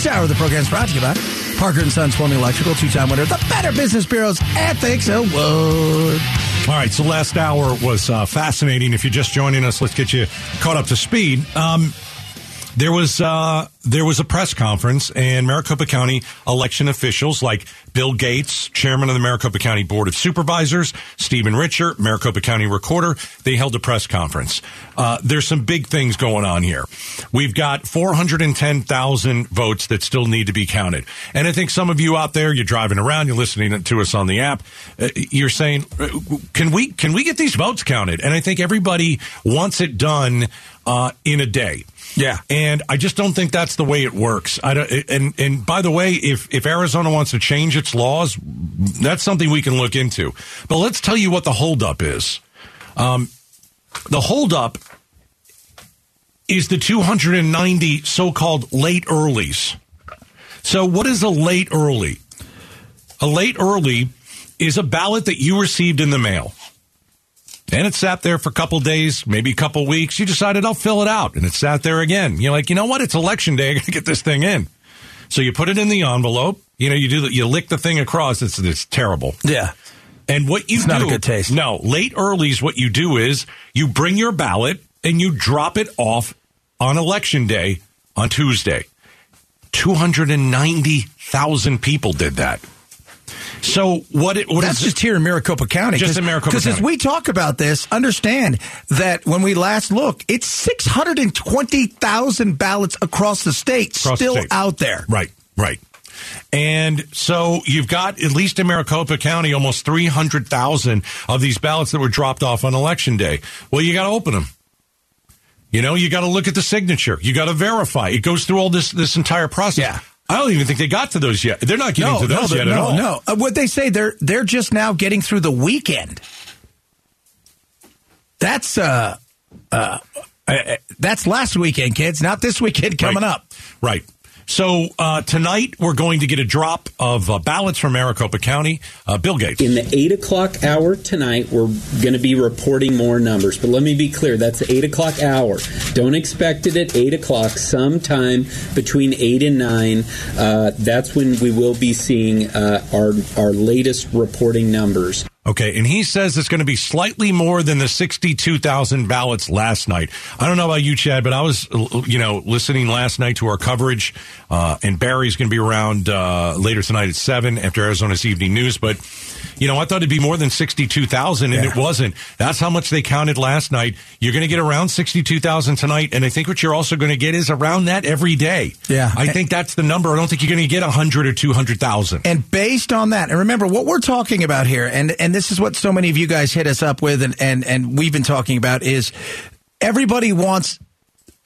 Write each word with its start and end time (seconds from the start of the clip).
This 0.00 0.06
hour 0.06 0.22
of 0.22 0.30
the 0.30 0.34
program 0.36 0.62
is 0.62 0.68
brought 0.70 0.88
to 0.88 0.94
you 0.94 1.00
by 1.02 1.12
Parker 1.58 1.80
and 1.80 1.92
Sons 1.92 2.16
Plumbing 2.16 2.38
Electrical, 2.38 2.74
two-time 2.74 3.10
winner 3.10 3.20
of 3.20 3.28
the 3.28 3.46
Better 3.50 3.70
Business 3.70 4.06
Bureau's 4.06 4.40
Ethics 4.56 5.10
Award. 5.10 5.30
All 5.34 6.74
right, 6.74 6.90
so 6.90 7.02
last 7.02 7.36
hour 7.36 7.76
was 7.82 8.08
uh, 8.08 8.24
fascinating. 8.24 8.94
If 8.94 9.04
you're 9.04 9.10
just 9.10 9.34
joining 9.34 9.62
us, 9.62 9.82
let's 9.82 9.92
get 9.92 10.10
you 10.14 10.24
caught 10.60 10.78
up 10.78 10.86
to 10.86 10.96
speed. 10.96 11.44
Um, 11.54 11.92
there 12.78 12.92
was 12.92 13.20
uh, 13.20 13.68
there 13.82 14.04
was 14.04 14.20
a 14.20 14.24
press 14.24 14.52
conference, 14.52 15.10
and 15.10 15.46
Maricopa 15.46 15.86
County 15.86 16.22
election 16.46 16.88
officials 16.88 17.42
like 17.42 17.66
Bill 17.94 18.12
Gates, 18.12 18.68
chairman 18.68 19.08
of 19.08 19.14
the 19.14 19.20
Maricopa 19.20 19.58
County 19.58 19.84
Board 19.84 20.06
of 20.06 20.14
Supervisors, 20.14 20.92
Stephen 21.16 21.56
Richer, 21.56 21.94
Maricopa 21.98 22.40
County 22.40 22.66
Recorder, 22.66 23.16
they 23.44 23.56
held 23.56 23.74
a 23.74 23.78
press 23.78 24.06
conference. 24.06 24.60
Uh, 24.96 25.18
there's 25.24 25.48
some 25.48 25.64
big 25.64 25.86
things 25.86 26.16
going 26.16 26.44
on 26.44 26.62
here. 26.62 26.84
We've 27.32 27.54
got 27.54 27.86
410,000 27.86 29.48
votes 29.48 29.86
that 29.86 30.02
still 30.02 30.26
need 30.26 30.48
to 30.48 30.52
be 30.52 30.66
counted, 30.66 31.06
and 31.32 31.48
I 31.48 31.52
think 31.52 31.70
some 31.70 31.88
of 31.88 32.00
you 32.00 32.16
out 32.16 32.34
there, 32.34 32.52
you're 32.52 32.64
driving 32.64 32.98
around, 32.98 33.28
you're 33.28 33.36
listening 33.36 33.82
to 33.82 34.00
us 34.00 34.14
on 34.14 34.26
the 34.26 34.40
app, 34.40 34.62
uh, 34.98 35.08
you're 35.14 35.48
saying, 35.48 35.86
uh, 35.98 36.08
"Can 36.52 36.70
we 36.70 36.92
can 36.92 37.14
we 37.14 37.24
get 37.24 37.38
these 37.38 37.54
votes 37.54 37.82
counted?" 37.82 38.20
And 38.20 38.34
I 38.34 38.40
think 38.40 38.60
everybody 38.60 39.20
wants 39.44 39.80
it 39.80 39.96
done 39.96 40.48
uh, 40.86 41.12
in 41.24 41.40
a 41.40 41.46
day. 41.46 41.84
Yeah. 42.16 42.38
And 42.48 42.82
I 42.88 42.96
just 42.96 43.16
don't 43.16 43.32
think 43.32 43.52
that's 43.52 43.69
the 43.76 43.84
way 43.84 44.04
it 44.04 44.12
works. 44.12 44.60
I 44.62 44.74
don't, 44.74 44.90
and, 45.08 45.38
and 45.38 45.66
by 45.66 45.82
the 45.82 45.90
way, 45.90 46.12
if, 46.12 46.52
if 46.52 46.66
Arizona 46.66 47.10
wants 47.10 47.32
to 47.32 47.38
change 47.38 47.76
its 47.76 47.94
laws, 47.94 48.36
that's 48.40 49.22
something 49.22 49.50
we 49.50 49.62
can 49.62 49.76
look 49.76 49.96
into. 49.96 50.32
But 50.68 50.78
let's 50.78 51.00
tell 51.00 51.16
you 51.16 51.30
what 51.30 51.44
the 51.44 51.52
holdup 51.52 52.02
is. 52.02 52.40
Um, 52.96 53.28
the 54.10 54.20
holdup 54.20 54.78
is 56.48 56.68
the 56.68 56.78
290 56.78 58.02
so-called 58.02 58.72
late 58.72 59.06
earlies. 59.06 59.76
So 60.62 60.84
what 60.84 61.06
is 61.06 61.22
a 61.22 61.28
late 61.28 61.68
early? 61.72 62.18
A 63.20 63.26
late 63.26 63.56
early 63.58 64.08
is 64.58 64.76
a 64.76 64.82
ballot 64.82 65.26
that 65.26 65.40
you 65.40 65.60
received 65.60 66.00
in 66.00 66.10
the 66.10 66.18
mail. 66.18 66.52
And 67.72 67.86
it 67.86 67.94
sat 67.94 68.22
there 68.22 68.38
for 68.38 68.48
a 68.48 68.52
couple 68.52 68.80
days, 68.80 69.26
maybe 69.26 69.50
a 69.52 69.54
couple 69.54 69.86
weeks. 69.86 70.18
You 70.18 70.26
decided 70.26 70.64
I'll 70.64 70.74
fill 70.74 71.02
it 71.02 71.08
out, 71.08 71.36
and 71.36 71.44
it 71.44 71.52
sat 71.52 71.82
there 71.82 72.00
again. 72.00 72.40
You're 72.40 72.52
like, 72.52 72.68
you 72.68 72.74
know 72.74 72.86
what? 72.86 73.00
It's 73.00 73.14
election 73.14 73.56
day. 73.56 73.70
I 73.70 73.74
got 73.74 73.84
to 73.84 73.90
get 73.92 74.06
this 74.06 74.22
thing 74.22 74.42
in. 74.42 74.66
So 75.28 75.40
you 75.42 75.52
put 75.52 75.68
it 75.68 75.78
in 75.78 75.88
the 75.88 76.02
envelope. 76.02 76.60
You 76.78 76.88
know, 76.90 76.96
you 76.96 77.08
do 77.08 77.20
the, 77.22 77.32
you 77.32 77.46
lick 77.46 77.68
the 77.68 77.78
thing 77.78 78.00
across. 78.00 78.42
It's 78.42 78.58
it's 78.58 78.84
terrible. 78.86 79.34
Yeah. 79.44 79.72
And 80.28 80.48
what 80.48 80.70
you 80.70 80.76
It's 80.76 80.86
do, 80.86 80.92
not 80.92 81.02
a 81.02 81.06
good 81.06 81.22
taste. 81.22 81.52
No, 81.52 81.78
late 81.82 82.14
earlies. 82.14 82.62
What 82.62 82.76
you 82.76 82.88
do 82.90 83.16
is 83.16 83.46
you 83.74 83.88
bring 83.88 84.16
your 84.16 84.32
ballot 84.32 84.80
and 85.04 85.20
you 85.20 85.32
drop 85.32 85.76
it 85.76 85.88
off 85.98 86.34
on 86.78 86.96
election 86.98 87.46
day 87.46 87.80
on 88.16 88.28
Tuesday. 88.28 88.84
Two 89.72 89.94
hundred 89.94 90.30
and 90.30 90.50
ninety 90.50 91.00
thousand 91.00 91.82
people 91.82 92.12
did 92.12 92.34
that. 92.34 92.60
So 93.62 93.98
what? 94.12 94.36
It, 94.36 94.48
what 94.48 94.62
That's 94.62 94.78
is 94.78 94.84
just 94.84 95.00
here 95.00 95.16
in 95.16 95.22
Maricopa 95.22 95.66
County. 95.66 95.98
Just 95.98 96.18
in 96.18 96.24
Maricopa 96.24 96.50
Because 96.50 96.66
as 96.66 96.80
we 96.80 96.96
talk 96.96 97.28
about 97.28 97.58
this, 97.58 97.86
understand 97.92 98.58
that 98.88 99.26
when 99.26 99.42
we 99.42 99.54
last 99.54 99.92
look, 99.92 100.24
it's 100.28 100.46
620,000 100.46 102.58
ballots 102.58 102.96
across 103.02 103.44
the 103.44 103.52
state 103.52 103.96
Across 103.96 104.18
the 104.18 104.24
still 104.24 104.34
state. 104.36 104.48
out 104.50 104.78
there. 104.78 105.04
Right, 105.08 105.30
right. 105.56 105.78
And 106.52 107.06
so 107.14 107.60
you've 107.64 107.88
got, 107.88 108.22
at 108.22 108.32
least 108.32 108.58
in 108.58 108.66
Maricopa 108.66 109.18
County, 109.18 109.54
almost 109.54 109.84
300,000 109.84 111.02
of 111.28 111.40
these 111.40 111.58
ballots 111.58 111.92
that 111.92 112.00
were 112.00 112.08
dropped 112.08 112.42
off 112.42 112.64
on 112.64 112.74
election 112.74 113.16
day. 113.16 113.40
Well, 113.70 113.82
you 113.82 113.92
got 113.92 114.04
to 114.04 114.10
open 114.10 114.34
them. 114.34 114.46
You 115.70 115.82
know, 115.82 115.94
you 115.94 116.10
got 116.10 116.22
to 116.22 116.26
look 116.26 116.48
at 116.48 116.54
the 116.54 116.62
signature. 116.62 117.18
You 117.22 117.32
got 117.32 117.44
to 117.44 117.52
verify. 117.52 118.08
It 118.08 118.22
goes 118.22 118.44
through 118.44 118.58
all 118.58 118.70
this, 118.70 118.90
this 118.90 119.16
entire 119.16 119.48
process. 119.48 119.78
Yeah. 119.78 120.00
I 120.30 120.38
don't 120.38 120.52
even 120.52 120.66
think 120.66 120.78
they 120.78 120.86
got 120.88 121.10
to 121.12 121.18
those 121.18 121.44
yet. 121.44 121.60
They're 121.60 121.76
not 121.76 121.94
getting 121.94 122.12
No, 122.12 122.20
to 122.20 122.28
no, 122.28 122.40
those 122.40 122.54
yet 122.54 122.66
no, 122.66 122.72
at 122.72 122.78
all. 122.78 122.94
no. 122.96 123.22
Uh, 123.26 123.36
what 123.36 123.54
they 123.54 123.66
say, 123.66 123.88
they're 123.90 124.14
they're 124.20 124.44
just 124.44 124.72
now 124.72 124.92
getting 124.92 125.20
through 125.20 125.40
the 125.40 125.50
weekend. 125.50 126.20
That's 128.38 128.78
uh, 128.78 129.18
uh, 129.70 129.98
uh, 130.48 130.76
that's 130.98 131.26
last 131.26 131.56
weekend, 131.56 131.94
kids. 131.94 132.22
Not 132.22 132.40
this 132.40 132.60
weekend 132.60 132.96
coming 132.98 133.22
Right. 133.22 133.30
up. 133.30 133.46
Right. 133.82 134.04
So 134.50 134.88
uh, 134.98 135.22
tonight 135.22 135.76
we're 135.78 135.94
going 135.94 136.20
to 136.20 136.26
get 136.26 136.40
a 136.40 136.44
drop 136.44 136.88
of 136.98 137.30
uh, 137.30 137.38
ballots 137.38 137.78
from 137.78 137.92
Maricopa 137.92 138.40
County. 138.40 138.80
Uh, 139.06 139.16
Bill 139.16 139.38
Gates. 139.38 139.60
In 139.60 139.76
the 139.76 139.88
8 139.96 140.10
o'clock 140.10 140.64
hour 140.64 140.96
tonight, 140.96 141.52
we're 141.52 141.68
going 142.02 142.14
to 142.14 142.18
be 142.18 142.34
reporting 142.34 142.96
more 142.96 143.20
numbers. 143.20 143.56
But 143.56 143.70
let 143.70 143.84
me 143.84 143.94
be 143.94 144.10
clear 144.10 144.36
that's 144.36 144.58
the 144.58 144.72
8 144.72 144.82
o'clock 144.82 145.22
hour. 145.22 145.58
Don't 145.92 146.16
expect 146.16 146.66
it 146.66 146.76
at 146.76 146.96
8 146.96 147.14
o'clock, 147.14 147.52
sometime 147.52 148.44
between 148.74 149.14
8 149.14 149.44
and 149.44 149.56
9. 149.56 150.04
Uh, 150.36 150.72
that's 150.76 151.14
when 151.14 151.38
we 151.38 151.52
will 151.52 151.76
be 151.76 151.92
seeing 151.92 152.48
uh, 152.50 152.84
our, 152.92 153.12
our 153.38 153.52
latest 153.52 154.08
reporting 154.12 154.72
numbers. 154.72 155.29
Okay, 155.50 155.76
and 155.76 155.84
he 155.86 156.04
says 156.04 156.38
it's 156.38 156.48
going 156.48 156.60
to 156.60 156.64
be 156.64 156.76
slightly 156.76 157.32
more 157.32 157.62
than 157.64 157.78
the 157.78 157.88
62,000 157.88 159.08
ballots 159.08 159.50
last 159.50 159.88
night. 159.88 160.10
I 160.38 160.46
don't 160.46 160.56
know 160.56 160.66
about 160.66 160.82
you, 160.82 160.94
Chad, 160.94 161.24
but 161.24 161.32
I 161.32 161.40
was, 161.42 161.66
you 162.06 162.20
know, 162.20 162.40
listening 162.44 162.86
last 162.86 163.18
night 163.18 163.36
to 163.38 163.48
our 163.48 163.56
coverage, 163.58 164.14
uh, 164.48 164.76
and 164.82 164.96
Barry's 164.98 165.34
going 165.34 165.48
to 165.48 165.54
be 165.54 165.58
around 165.58 166.08
uh, 166.08 166.54
later 166.56 166.82
tonight 166.82 167.08
at 167.08 167.16
7 167.16 167.58
after 167.58 167.82
Arizona's 167.84 168.24
evening 168.24 168.54
news. 168.54 168.78
But, 168.78 168.98
you 169.58 169.66
know, 169.66 169.76
I 169.76 169.86
thought 169.86 169.96
it'd 169.96 170.08
be 170.08 170.20
more 170.20 170.36
than 170.36 170.50
62,000, 170.50 171.52
and 171.52 171.64
Yeah. 171.64 171.70
it 171.70 171.76
wasn't. 171.76 172.14
That's 172.38 172.60
how 172.60 172.70
much 172.70 172.90
they 172.90 173.02
counted 173.02 173.36
last 173.36 173.72
night. 173.72 173.96
You're 174.20 174.32
going 174.32 174.42
to 174.42 174.48
get 174.48 174.60
around 174.60 174.90
62,000 174.90 175.76
tonight, 175.76 176.10
and 176.12 176.24
I 176.24 176.28
think 176.28 176.46
what 176.46 176.62
you're 176.62 176.74
also 176.74 176.94
going 176.94 177.10
to 177.10 177.16
get 177.16 177.34
is 177.34 177.50
around 177.50 177.86
that 177.86 178.04
every 178.04 178.36
day. 178.36 178.74
Yeah. 178.88 179.10
I 179.16 179.26
think 179.26 179.50
that's 179.50 179.74
the 179.74 179.82
number. 179.82 180.10
I 180.12 180.16
don't 180.16 180.28
think 180.28 180.42
you're 180.42 180.50
going 180.54 180.62
to 180.62 180.68
get 180.68 180.82
100 180.82 181.26
or 181.26 181.32
200,000. 181.32 182.22
And 182.24 182.48
based 182.50 182.92
on 182.92 183.10
that, 183.10 183.30
and 183.30 183.40
remember 183.40 183.66
what 183.66 183.84
we're 183.86 183.98
talking 183.98 184.44
about 184.44 184.66
here, 184.68 184.86
and 184.86 185.12
and 185.18 185.34
this 185.34 185.39
is 185.52 185.60
what 185.60 185.76
so 185.76 185.92
many 185.92 186.10
of 186.10 186.16
you 186.16 186.26
guys 186.26 186.52
hit 186.52 186.66
us 186.66 186.82
up 186.82 187.02
with, 187.02 187.22
and 187.22 187.34
and 187.40 187.64
and 187.64 187.96
we've 187.98 188.12
been 188.12 188.22
talking 188.24 188.56
about 188.56 188.82
is 188.82 189.12
everybody 189.80 190.32
wants 190.32 190.78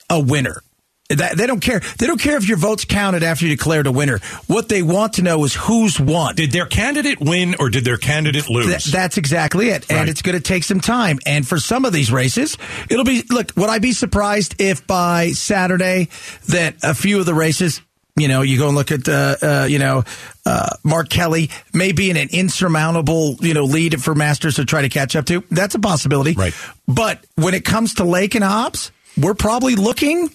a 0.09 0.19
winner. 0.19 0.61
That, 1.09 1.37
they 1.37 1.45
don't 1.45 1.59
care. 1.59 1.81
They 1.99 2.07
don't 2.07 2.19
care 2.19 2.35
if 2.35 2.47
your 2.49 2.57
vote's 2.57 2.83
counted 2.83 3.21
after 3.21 3.45
you 3.45 3.55
declared 3.55 3.85
a 3.85 3.91
winner. 3.91 4.17
What 4.47 4.69
they 4.69 4.81
want 4.81 5.13
to 5.13 5.21
know 5.21 5.43
is 5.43 5.53
who's 5.53 5.99
won. 5.99 6.33
Did 6.33 6.51
their 6.51 6.65
candidate 6.65 7.19
win 7.21 7.53
or 7.59 7.69
did 7.69 7.85
their 7.85 7.97
candidate 7.97 8.49
lose? 8.49 8.65
Th- 8.65 8.85
that's 8.85 9.15
exactly 9.19 9.69
it. 9.69 9.85
And 9.87 9.99
Right. 9.99 10.09
it's 10.09 10.23
going 10.23 10.35
to 10.35 10.41
take 10.41 10.63
some 10.63 10.79
time. 10.81 11.19
And 11.27 11.47
for 11.47 11.59
some 11.59 11.85
of 11.85 11.93
these 11.93 12.11
races, 12.11 12.57
it'll 12.89 13.05
be, 13.05 13.21
look, 13.29 13.51
would 13.55 13.69
I 13.69 13.77
be 13.77 13.91
surprised 13.91 14.55
if 14.59 14.87
by 14.87 15.29
Saturday 15.33 16.09
that 16.47 16.73
a 16.81 16.95
few 16.95 17.19
of 17.19 17.27
the 17.27 17.35
races, 17.35 17.81
you 18.17 18.27
know, 18.27 18.41
you 18.41 18.57
go 18.57 18.67
and 18.67 18.75
look 18.75 18.91
at, 18.91 19.07
uh, 19.09 19.35
uh, 19.41 19.67
you 19.69 19.77
know, 19.79 20.03
uh, 20.45 20.69
Mark 20.83 21.09
Kelly 21.09 21.49
may 21.73 21.91
be 21.91 22.09
in 22.09 22.17
an 22.17 22.29
insurmountable, 22.31 23.35
you 23.41 23.53
know, 23.53 23.65
lead 23.65 24.01
for 24.01 24.15
Masters 24.15 24.55
to 24.55 24.65
try 24.65 24.81
to 24.81 24.89
catch 24.89 25.15
up 25.15 25.25
to. 25.25 25.43
That's 25.51 25.75
a 25.75 25.79
possibility. 25.79 26.33
Right. 26.33 26.53
But 26.87 27.25
when 27.35 27.53
it 27.53 27.65
comes 27.65 27.95
to 27.95 28.03
Lake 28.05 28.35
and 28.35 28.43
Hobbs, 28.43 28.91
we're 29.17 29.33
probably 29.33 29.75
looking 29.75 30.29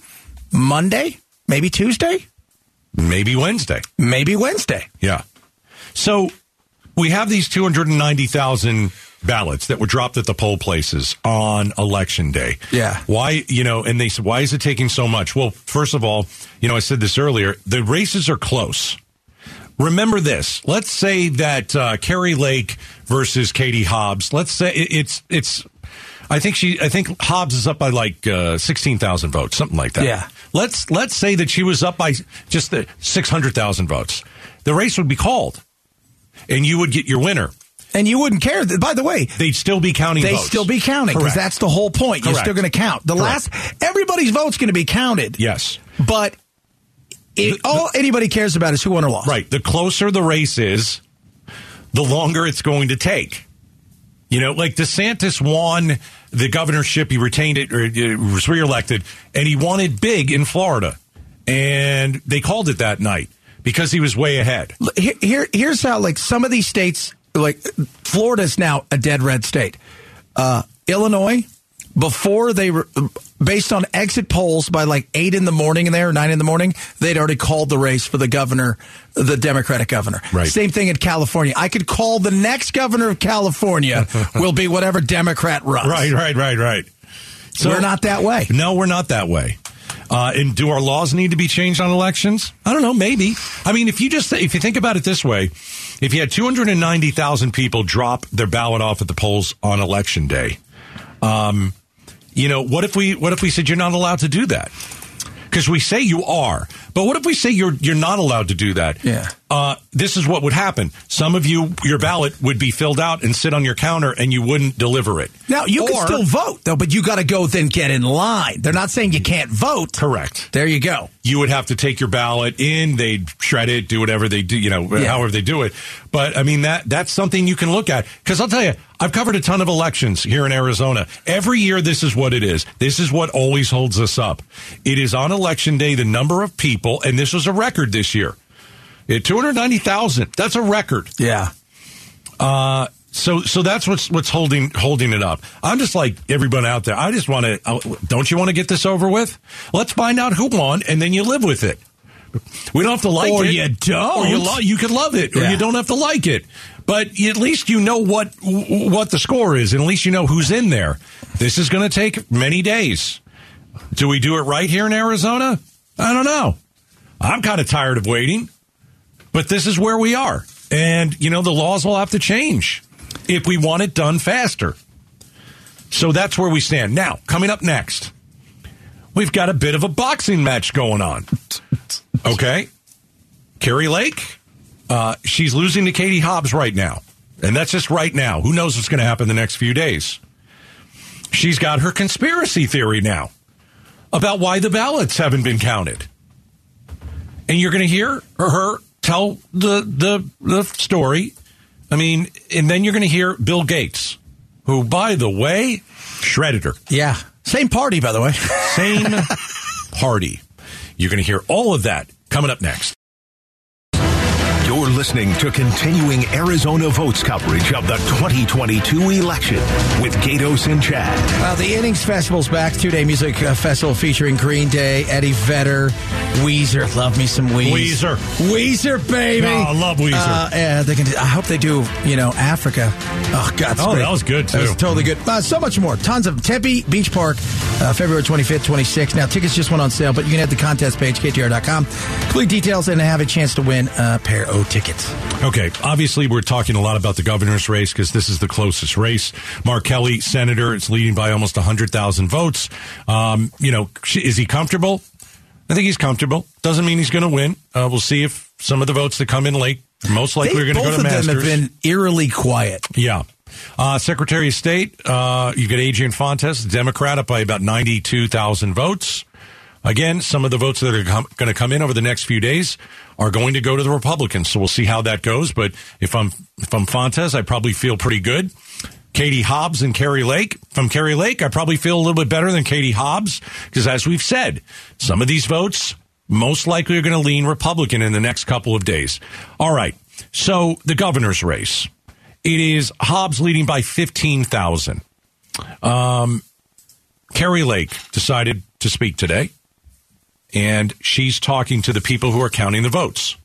Monday, 0.52 1.18
maybe 1.48 1.70
Tuesday, 1.70 2.26
Maybe 2.94 3.36
Wednesday. 3.36 3.80
maybe 3.96 4.34
Wednesday. 4.36 4.88
Yeah. 5.00 5.22
So 5.94 6.28
we 6.96 7.10
have 7.10 7.28
these 7.30 7.48
290,000 7.48 8.90
ballots 9.24 9.66
that 9.66 9.78
were 9.78 9.86
dropped 9.86 10.16
at 10.16 10.26
the 10.26 10.34
poll 10.34 10.56
places 10.56 11.16
on 11.24 11.72
election 11.76 12.32
day. 12.32 12.58
Yeah. 12.72 13.02
Why, 13.06 13.44
you 13.48 13.64
know, 13.64 13.84
and 13.84 14.00
they 14.00 14.08
said, 14.08 14.24
why 14.24 14.40
is 14.40 14.52
it 14.52 14.60
taking 14.60 14.88
so 14.88 15.06
much? 15.06 15.36
Well, 15.36 15.50
first 15.50 15.94
of 15.94 16.04
all, 16.04 16.26
you 16.60 16.68
know, 16.68 16.76
I 16.76 16.80
said 16.80 17.00
this 17.00 17.18
earlier, 17.18 17.56
the 17.66 17.82
races 17.82 18.28
are 18.28 18.36
close. 18.36 18.96
Remember 19.78 20.20
this. 20.20 20.66
Let's 20.66 20.90
say 20.90 21.30
that 21.30 21.74
uh, 21.74 21.96
Kari 21.96 22.34
Lake 22.34 22.76
versus 23.06 23.50
Katie 23.50 23.84
Hobbs. 23.84 24.32
Let's 24.32 24.52
say 24.52 24.72
it's 24.74 25.22
it's. 25.30 25.64
I 26.28 26.38
think 26.38 26.54
she. 26.54 26.78
I 26.80 26.90
think 26.90 27.08
Hobbs 27.18 27.54
is 27.54 27.66
up 27.66 27.78
by 27.78 27.88
like 27.88 28.26
uh, 28.26 28.58
sixteen 28.58 28.98
thousand 28.98 29.30
votes, 29.30 29.56
something 29.56 29.78
like 29.78 29.94
that. 29.94 30.04
Yeah. 30.04 30.28
Let's 30.52 30.90
let's 30.90 31.16
say 31.16 31.34
that 31.36 31.48
she 31.48 31.62
was 31.62 31.82
up 31.82 31.96
by 31.96 32.12
just 32.50 32.70
the 32.70 32.86
six 32.98 33.30
hundred 33.30 33.54
thousand 33.54 33.88
votes. 33.88 34.22
The 34.64 34.74
race 34.74 34.98
would 34.98 35.08
be 35.08 35.16
called, 35.16 35.64
and 36.46 36.66
you 36.66 36.78
would 36.78 36.92
get 36.92 37.06
your 37.06 37.20
winner. 37.20 37.50
And 37.94 38.06
you 38.06 38.18
wouldn't 38.20 38.42
care. 38.42 38.64
By 38.78 38.94
the 38.94 39.02
way, 39.02 39.24
They'd 39.24 39.54
still 39.56 39.80
be 39.80 39.92
counting. 39.92 40.22
they 40.22 40.32
votes. 40.34 40.46
still 40.46 40.64
be 40.64 40.80
counting 40.80 41.16
because 41.16 41.34
that's 41.34 41.58
the 41.58 41.68
whole 41.68 41.90
point. 41.90 42.24
You're 42.24 42.34
still 42.34 42.54
going 42.54 42.70
to 42.70 42.78
count. 42.78 43.06
The 43.06 43.14
Correct. 43.16 43.52
last 43.52 43.82
everybody's 43.82 44.30
vote's 44.30 44.58
going 44.58 44.68
to 44.68 44.74
be 44.74 44.84
counted. 44.84 45.38
yes. 45.40 45.78
But 46.06 46.34
it, 47.36 47.60
all 47.64 47.90
anybody 47.94 48.28
cares 48.28 48.56
about 48.56 48.74
is 48.74 48.82
who 48.82 48.90
won 48.92 49.04
or 49.04 49.10
lost. 49.10 49.28
Right. 49.28 49.48
The 49.50 49.60
closer 49.60 50.10
the 50.10 50.22
race 50.22 50.58
is, 50.58 51.00
the 51.92 52.02
longer 52.02 52.46
it's 52.46 52.62
going 52.62 52.88
to 52.88 52.96
take. 52.96 53.46
You 54.28 54.40
know, 54.40 54.52
like 54.52 54.76
DeSantis 54.76 55.40
won 55.40 55.98
the 56.30 56.48
governorship, 56.48 57.10
he 57.10 57.18
retained 57.18 57.58
it 57.58 57.72
or 57.72 57.82
uh, 57.84 58.32
was 58.32 58.48
reelected, 58.48 59.02
and 59.34 59.48
he 59.48 59.56
won 59.56 59.80
it 59.80 60.00
big 60.00 60.30
in 60.30 60.44
Florida. 60.44 60.96
And 61.48 62.22
they 62.26 62.40
called 62.40 62.68
it 62.68 62.78
that 62.78 63.00
night 63.00 63.28
because 63.64 63.90
he 63.90 63.98
was 63.98 64.16
way 64.16 64.38
ahead. 64.38 64.72
Here, 64.96 65.14
here, 65.20 65.46
here's 65.52 65.82
how 65.82 65.98
like 65.98 66.16
some 66.18 66.44
of 66.44 66.52
these 66.52 66.68
states, 66.68 67.12
like 67.34 67.58
Florida 68.04 68.42
is 68.42 68.58
now 68.58 68.84
a 68.90 68.98
dead 68.98 69.22
red 69.22 69.44
state. 69.44 69.76
Uh, 70.36 70.62
Illinois, 70.86 71.44
before 71.96 72.52
they, 72.52 72.70
re- 72.70 72.84
based 73.42 73.72
on 73.72 73.84
exit 73.92 74.28
polls 74.28 74.68
by 74.68 74.84
like 74.84 75.08
eight 75.14 75.34
in 75.34 75.44
the 75.44 75.52
morning 75.52 75.86
in 75.86 75.92
there, 75.92 76.12
nine 76.12 76.30
in 76.30 76.38
the 76.38 76.44
morning, 76.44 76.74
they'd 76.98 77.16
already 77.16 77.36
called 77.36 77.68
the 77.68 77.78
race 77.78 78.06
for 78.06 78.18
the 78.18 78.28
governor, 78.28 78.78
the 79.14 79.36
Democratic 79.36 79.88
governor. 79.88 80.22
Right. 80.32 80.46
Same 80.48 80.70
thing 80.70 80.88
in 80.88 80.96
California. 80.96 81.54
I 81.56 81.68
could 81.68 81.86
call 81.86 82.18
the 82.18 82.30
next 82.30 82.72
governor 82.72 83.10
of 83.10 83.18
California 83.18 84.06
will 84.34 84.52
be 84.52 84.68
whatever 84.68 85.00
Democrat 85.00 85.64
runs. 85.64 85.88
Right, 85.88 86.12
right, 86.12 86.36
right, 86.36 86.58
right. 86.58 86.84
So 87.52 87.70
we're 87.70 87.80
not 87.80 88.02
that 88.02 88.22
way. 88.22 88.46
No, 88.50 88.74
we're 88.74 88.86
not 88.86 89.08
that 89.08 89.28
way. 89.28 89.58
Uh, 90.08 90.32
and 90.34 90.56
do 90.56 90.70
our 90.70 90.80
laws 90.80 91.14
need 91.14 91.30
to 91.30 91.36
be 91.36 91.46
changed 91.46 91.80
on 91.80 91.90
elections? 91.90 92.52
I 92.64 92.72
don't 92.72 92.82
know. 92.82 92.94
Maybe. 92.94 93.34
I 93.64 93.72
mean, 93.72 93.86
if 93.86 94.00
you 94.00 94.10
just 94.10 94.32
if 94.32 94.54
you 94.54 94.60
think 94.60 94.76
about 94.76 94.96
it 94.96 95.04
this 95.04 95.24
way, 95.24 95.50
if 96.00 96.14
you 96.14 96.20
had 96.20 96.30
290,000 96.30 97.52
people 97.52 97.82
drop 97.82 98.26
their 98.26 98.46
ballot 98.46 98.80
off 98.82 99.00
at 99.02 99.08
the 99.08 99.14
polls 99.14 99.54
on 99.62 99.80
election 99.80 100.26
day, 100.26 100.58
um, 101.22 101.72
you 102.32 102.48
know, 102.48 102.62
what 102.62 102.84
if 102.84 102.96
we 102.96 103.14
what 103.14 103.32
if 103.32 103.42
we 103.42 103.50
said 103.50 103.68
you're 103.68 103.76
not 103.76 103.92
allowed 103.92 104.20
to 104.20 104.28
do 104.28 104.46
that? 104.46 104.70
Because 105.44 105.68
we 105.68 105.80
say 105.80 106.00
you 106.00 106.24
are, 106.24 106.68
but 106.94 107.04
what 107.04 107.16
if 107.16 107.26
we 107.26 107.34
say 107.34 107.50
you're 107.50 107.74
you're 107.74 107.94
not 107.96 108.18
allowed 108.18 108.48
to 108.48 108.54
do 108.54 108.74
that? 108.74 109.04
Yeah. 109.04 109.28
Uh, 109.50 109.74
this 109.92 110.16
is 110.16 110.28
what 110.28 110.44
would 110.44 110.52
happen. 110.52 110.92
Some 111.08 111.34
of 111.34 111.44
you, 111.44 111.74
your 111.82 111.98
ballot 111.98 112.40
would 112.40 112.60
be 112.60 112.70
filled 112.70 113.00
out 113.00 113.24
and 113.24 113.34
sit 113.34 113.52
on 113.52 113.64
your 113.64 113.74
counter, 113.74 114.12
and 114.16 114.32
you 114.32 114.42
wouldn't 114.42 114.78
deliver 114.78 115.20
it. 115.20 115.30
Now 115.48 115.64
you 115.66 115.84
can 115.86 116.06
still 116.06 116.22
vote 116.22 116.60
though, 116.64 116.76
but 116.76 116.94
you 116.94 117.02
got 117.02 117.16
to 117.16 117.24
go 117.24 117.48
then 117.48 117.66
get 117.66 117.90
in 117.90 118.02
line. 118.02 118.60
They're 118.62 118.72
not 118.72 118.90
saying 118.90 119.12
you 119.12 119.20
can't 119.20 119.50
vote. 119.50 119.96
Correct. 119.96 120.52
There 120.52 120.66
you 120.68 120.78
go. 120.80 121.10
you 121.22 121.38
would 121.40 121.50
have 121.50 121.66
to 121.66 121.76
take 121.76 122.00
your 122.00 122.08
ballot 122.08 122.58
in. 122.60 122.96
They'd 122.96 123.28
shred 123.40 123.68
it, 123.68 123.88
do 123.88 124.00
whatever 124.00 124.26
they 124.28 124.40
do, 124.42 124.56
you 124.58 124.70
know, 124.70 124.82
Yeah. 124.96 125.06
however 125.08 125.30
they 125.30 125.42
do 125.42 125.62
it. 125.62 125.72
But 126.12 126.36
I 126.38 126.44
mean, 126.44 126.62
that 126.62 126.88
that's 126.88 127.10
something 127.12 127.46
you 127.46 127.56
can 127.56 127.70
look 127.72 127.90
at. 127.90 128.06
Because 128.24 128.40
I'll 128.40 128.48
tell 128.48 128.62
you, 128.62 128.72
I've 129.00 129.12
covered 129.12 129.34
a 129.36 129.40
ton 129.40 129.60
of 129.60 129.68
elections 129.68 130.22
here 130.22 130.46
in 130.46 130.52
Arizona. 130.52 131.06
Every 131.26 131.58
year, 131.58 131.82
this 131.82 132.02
is 132.02 132.14
what 132.16 132.32
it 132.32 132.42
is. 132.42 132.64
This 132.78 132.98
is 133.00 133.10
what 133.12 133.30
always 133.30 133.68
holds 133.70 133.98
us 134.00 134.16
up. 134.18 134.42
It 134.84 134.98
is 134.98 135.12
on 135.14 135.32
election 135.32 135.76
day, 135.76 135.94
the 135.96 136.04
number 136.04 136.42
of 136.42 136.56
people, 136.56 137.02
and 137.04 137.18
this 137.18 137.32
was 137.32 137.46
a 137.46 137.52
record 137.52 137.92
this 137.92 138.14
year. 138.14 138.36
At 139.10 139.24
290,000. 139.24 140.32
That's 140.36 140.54
a 140.56 140.62
record. 140.62 141.10
Yeah. 141.18 141.48
Uh, 142.38 142.86
so 143.12 143.40
so 143.40 143.62
that's 143.62 143.88
what's 143.88 144.08
what's 144.10 144.28
holding 144.28 144.70
holding 144.70 145.12
it 145.12 145.22
up. 145.22 145.40
I'm 145.64 145.78
just 145.80 145.94
like 145.96 146.16
everyone 146.30 146.64
out 146.64 146.84
there. 146.84 146.96
I 146.96 147.10
just 147.10 147.28
want 147.28 147.44
to. 147.44 147.98
Don't 148.06 148.30
you 148.30 148.38
want 148.38 148.48
to 148.48 148.54
get 148.54 148.68
this 148.68 148.86
over 148.86 149.08
with? 149.08 149.36
Let's 149.74 149.92
find 149.92 150.20
out 150.20 150.32
who 150.34 150.46
won, 150.46 150.82
and 150.88 151.02
then 151.02 151.12
you 151.12 151.24
live 151.24 151.42
with 151.42 151.64
it. 151.64 151.78
We 152.72 152.84
don't 152.84 152.92
have 152.92 153.02
to 153.02 153.10
like 153.10 153.32
Or 153.32 153.44
it, 153.44 153.52
you 153.52 153.68
don't. 153.68 154.18
or 154.18 154.26
you 154.28 154.38
lo- 154.38 154.58
you 154.60 154.76
could 154.76 154.92
love 154.92 155.16
it, 155.16 155.34
or 155.34 155.40
you 155.50 155.56
don't 155.56 155.74
have 155.74 155.88
to 155.88 155.96
like 155.96 156.28
it. 156.28 156.46
But 156.86 157.08
at 157.20 157.36
least 157.36 157.68
you 157.68 157.80
know 157.80 157.98
what 157.98 158.32
what 158.42 159.10
the 159.10 159.18
score 159.18 159.56
is, 159.56 159.72
and 159.72 159.82
at 159.82 159.86
least 159.88 160.06
you 160.06 160.12
know 160.12 160.28
who's 160.28 160.52
in 160.52 160.70
there. 160.70 160.98
This 161.38 161.58
is 161.58 161.68
going 161.68 161.88
to 161.88 161.92
take 161.94 162.30
many 162.30 162.62
days. 162.62 163.20
Do 163.92 164.06
we 164.06 164.20
do 164.20 164.36
it 164.38 164.42
right 164.42 164.70
here 164.70 164.86
in 164.86 164.92
Arizona? 164.92 165.58
I 165.98 166.12
don't 166.12 166.24
know. 166.24 166.56
I'm 167.20 167.42
kind 167.42 167.60
of 167.60 167.68
tired 167.68 167.98
of 167.98 168.06
waiting, 168.06 168.48
but 169.32 169.48
this 169.48 169.66
is 169.66 169.78
where 169.78 169.98
we 169.98 170.14
are. 170.14 170.44
And, 170.70 171.18
you 171.20 171.30
know, 171.30 171.42
the 171.42 171.52
laws 171.52 171.84
will 171.84 171.96
have 171.96 172.10
to 172.10 172.18
change 172.18 172.82
if 173.28 173.46
we 173.46 173.58
want 173.58 173.82
it 173.82 173.94
done 173.94 174.18
faster. 174.18 174.74
So 175.90 176.12
that's 176.12 176.38
where 176.38 176.50
we 176.50 176.60
stand. 176.60 176.94
Now, 176.94 177.18
coming 177.26 177.50
up 177.50 177.62
next, 177.62 178.12
we've 179.14 179.32
got 179.32 179.48
a 179.48 179.54
bit 179.54 179.74
of 179.74 179.82
a 179.82 179.88
boxing 179.88 180.42
match 180.44 180.72
going 180.72 181.02
on. 181.02 181.26
Okay. 182.26 182.68
Kari 183.60 183.88
Lake, 183.88 184.38
uh, 184.90 185.14
she's 185.24 185.54
losing 185.54 185.86
to 185.86 185.92
Katie 185.92 186.20
Hobbs 186.20 186.52
right 186.52 186.74
now. 186.74 187.00
And 187.42 187.56
that's 187.56 187.70
just 187.70 187.88
right 187.88 188.14
now. 188.14 188.42
Who 188.42 188.52
knows 188.52 188.76
what's 188.76 188.90
going 188.90 188.98
to 188.98 189.04
happen 189.04 189.26
the 189.26 189.34
next 189.34 189.56
few 189.56 189.72
days? 189.72 190.20
She's 191.32 191.58
got 191.58 191.80
her 191.80 191.92
conspiracy 191.92 192.66
theory 192.66 193.00
now 193.00 193.30
about 194.12 194.40
why 194.40 194.58
the 194.58 194.68
ballots 194.70 195.16
haven't 195.16 195.44
been 195.44 195.58
counted. 195.58 196.06
And 197.48 197.58
you're 197.58 197.70
going 197.70 197.82
to 197.82 197.88
hear 197.88 198.20
her, 198.38 198.50
her 198.50 198.78
tell 199.10 199.38
the, 199.52 199.80
the, 199.80 200.24
the 200.40 200.62
story. 200.62 201.34
I 201.90 201.96
mean, 201.96 202.28
and 202.54 202.70
then 202.70 202.84
you're 202.84 202.92
going 202.92 203.02
to 203.02 203.08
hear 203.08 203.34
Bill 203.34 203.64
Gates, 203.64 204.16
who, 204.66 204.84
by 204.84 205.16
the 205.16 205.28
way, 205.28 205.82
shredded 206.20 206.62
her. 206.62 206.74
Yeah. 206.88 207.16
Same 207.42 207.68
party, 207.68 207.98
by 207.98 208.12
the 208.12 208.20
way. 208.20 208.30
Same 208.32 209.06
party. 209.92 210.40
You're 210.96 211.10
going 211.10 211.18
to 211.18 211.26
hear 211.26 211.42
all 211.48 211.74
of 211.74 211.82
that 211.84 212.08
coming 212.28 212.50
up 212.52 212.60
next. 212.60 212.94
You're 215.00 215.06
listening 215.06 215.32
to 215.36 215.50
continuing 215.50 216.26
Arizona 216.26 216.90
votes 216.90 217.22
coverage 217.22 217.72
of 217.72 217.86
the 217.86 217.96
2022 217.96 219.08
election 219.08 219.56
with 220.02 220.14
Gaydos 220.16 220.70
and 220.70 220.82
Chad. 220.82 221.08
Uh, 221.42 221.54
the 221.54 221.74
Innings 221.74 222.04
Festival's 222.04 222.50
back. 222.50 222.74
Two 222.74 222.90
day 222.90 223.02
music 223.06 223.42
uh, 223.42 223.54
festival 223.54 223.94
featuring 223.94 224.36
Green 224.36 224.68
Day, 224.68 225.04
Eddie 225.04 225.32
Vedder, 225.32 225.88
Weezer. 226.44 226.94
Love 226.96 227.16
me 227.16 227.26
some 227.26 227.48
Weezer. 227.48 228.16
Weezer. 228.16 228.50
Weezer, 228.52 229.10
baby. 229.10 229.46
Oh, 229.46 229.64
I 229.68 229.72
love 229.72 229.96
Weezer. 229.96 230.12
Uh, 230.12 230.50
yeah, 230.52 230.82
they 230.82 230.94
can. 230.94 231.06
Do, 231.06 231.12
I 231.16 231.24
hope 231.24 231.46
they 231.46 231.56
do. 231.56 231.82
You 232.04 232.16
know, 232.16 232.32
Africa. 232.34 232.92
Oh 233.32 233.50
God. 233.56 233.76
Oh, 233.80 233.94
great. 233.94 234.02
that 234.02 234.10
was 234.10 234.22
good, 234.22 234.48
That 234.50 234.60
was 234.60 234.70
too. 234.72 234.76
totally 234.76 235.02
good. 235.04 235.16
Uh, 235.26 235.40
so 235.40 235.58
much 235.58 235.78
more. 235.78 235.96
Tons 235.96 236.26
of 236.26 236.42
Tempe 236.42 236.82
Beach 236.82 237.10
Park, 237.10 237.38
uh, 237.80 237.94
February 237.94 238.22
25th, 238.22 238.66
26th. 238.66 239.14
Now 239.14 239.24
tickets 239.24 239.54
just 239.54 239.70
went 239.70 239.80
on 239.80 239.88
sale, 239.88 240.12
but 240.12 240.24
you 240.24 240.32
can 240.32 240.40
head 240.40 240.50
to 240.50 240.56
the 240.56 240.60
contest 240.60 240.98
page 240.98 241.20
ktar.com. 241.20 241.86
Complete 241.86 242.50
details 242.50 242.88
and 242.88 243.00
have 243.00 243.22
a 243.22 243.26
chance 243.26 243.54
to 243.54 243.62
win 243.62 243.88
a 243.96 244.18
pair 244.22 244.46
of 244.46 244.68
tickets. 244.68 244.89
Okay, 245.42 245.70
obviously 245.82 246.26
we're 246.26 246.40
talking 246.40 246.76
a 246.76 246.80
lot 246.80 246.96
about 246.96 247.16
the 247.16 247.22
governor's 247.22 247.68
race 247.68 247.92
because 247.92 248.12
this 248.12 248.28
is 248.28 248.38
the 248.38 248.48
closest 248.48 248.96
race. 248.96 249.32
Mark 249.64 249.84
Kelly, 249.84 250.20
senator, 250.20 250.74
it's 250.74 250.90
leading 250.90 251.14
by 251.14 251.30
almost 251.32 251.56
100,000 251.56 252.28
votes. 252.28 252.68
Um, 253.08 253.52
you 253.58 253.72
know, 253.72 253.90
is 254.14 254.36
he 254.36 254.46
comfortable? 254.46 255.00
I 255.68 255.74
think 255.74 255.86
he's 255.86 255.96
comfortable. 255.96 256.46
Doesn't 256.62 256.84
mean 256.84 256.98
he's 256.98 257.10
going 257.10 257.22
to 257.22 257.28
win. 257.28 257.56
Uh, 257.74 257.88
we'll 257.90 258.00
see 258.00 258.22
if 258.24 258.52
some 258.58 258.80
of 258.80 258.86
the 258.86 258.92
votes 258.92 259.18
that 259.18 259.28
come 259.28 259.46
in 259.46 259.54
late, 259.54 259.80
most 260.10 260.36
likely 260.36 260.54
They- 260.56 260.62
are 260.62 260.64
going 260.64 260.76
to 260.76 260.82
go 260.82 260.90
both 260.90 261.02
to 261.02 261.18
of 261.18 261.26
them 261.26 261.36
have 261.36 261.44
been 261.44 261.70
eerily 261.84 262.28
quiet. 262.28 262.86
Yeah. 262.96 263.22
Uh, 263.78 263.98
Secretary 263.98 264.48
of 264.48 264.54
State, 264.54 265.00
uh, 265.04 265.52
you've 265.56 265.70
got 265.70 265.78
Adrian 265.78 266.12
Fontes, 266.12 266.64
Democrat, 266.64 267.18
up 267.18 267.26
by 267.26 267.40
about 267.40 267.60
92,000 267.62 268.74
votes. 268.74 269.24
Again, 269.82 270.20
some 270.20 270.44
of 270.44 270.50
the 270.50 270.58
votes 270.58 270.80
that 270.80 270.94
are 270.94 271.04
com- 271.04 271.26
going 271.36 271.48
to 271.48 271.54
come 271.54 271.72
in 271.72 271.80
over 271.80 271.94
the 271.94 272.02
next 272.02 272.24
few 272.24 272.40
days 272.40 272.76
are 273.18 273.30
going 273.30 273.54
to 273.54 273.60
go 273.60 273.76
to 273.76 273.82
the 273.82 273.90
Republicans. 273.90 274.50
So 274.50 274.60
we'll 274.60 274.68
see 274.68 274.84
how 274.84 275.02
that 275.02 275.22
goes. 275.22 275.52
But 275.52 275.72
if 276.00 276.14
I'm, 276.14 276.32
if 276.58 276.72
I'm 276.74 276.86
Fontes, 276.86 277.34
I 277.34 277.42
probably 277.42 277.72
feel 277.72 277.96
pretty 277.96 278.20
good. 278.20 278.50
Katie 279.12 279.42
Hobbs 279.42 279.82
and 279.82 279.94
Kari 279.94 280.22
Lake. 280.22 280.58
From 280.70 280.88
Kari 280.88 281.14
Lake, 281.14 281.42
I 281.42 281.48
probably 281.48 281.76
feel 281.76 281.96
a 281.96 282.00
little 282.00 282.14
bit 282.14 282.28
better 282.28 282.52
than 282.52 282.64
Katie 282.64 282.92
Hobbs 282.92 283.40
because 283.64 283.86
as 283.86 284.06
we've 284.06 284.22
said, 284.22 284.62
some 284.98 285.20
of 285.22 285.28
these 285.28 285.46
votes 285.46 285.94
most 286.28 286.66
likely 286.66 286.96
are 286.96 287.02
going 287.02 287.12
to 287.12 287.18
lean 287.18 287.44
Republican 287.44 288.02
in 288.02 288.12
the 288.12 288.20
next 288.20 288.44
couple 288.44 288.76
of 288.76 288.84
days. 288.84 289.18
All 289.58 289.74
right. 289.74 289.94
So 290.32 290.76
the 290.84 290.94
governor's 290.94 291.42
race. 291.42 291.88
It 292.44 292.60
is 292.60 292.92
Hobbs 293.00 293.40
leading 293.40 293.66
by 293.66 293.82
15,000. 293.82 295.02
Um, 295.82 296.42
Kari 297.34 297.64
Lake 297.64 297.90
decided 298.12 298.62
to 298.78 298.88
speak 298.88 299.16
today, 299.16 299.50
and 300.54 300.94
she's 301.00 301.40
talking 301.40 301.82
to 301.82 301.92
the 301.92 302.00
people 302.00 302.32
who 302.32 302.40
are 302.42 302.50
counting 302.50 302.82
the 302.82 302.88
votes. 302.88 303.36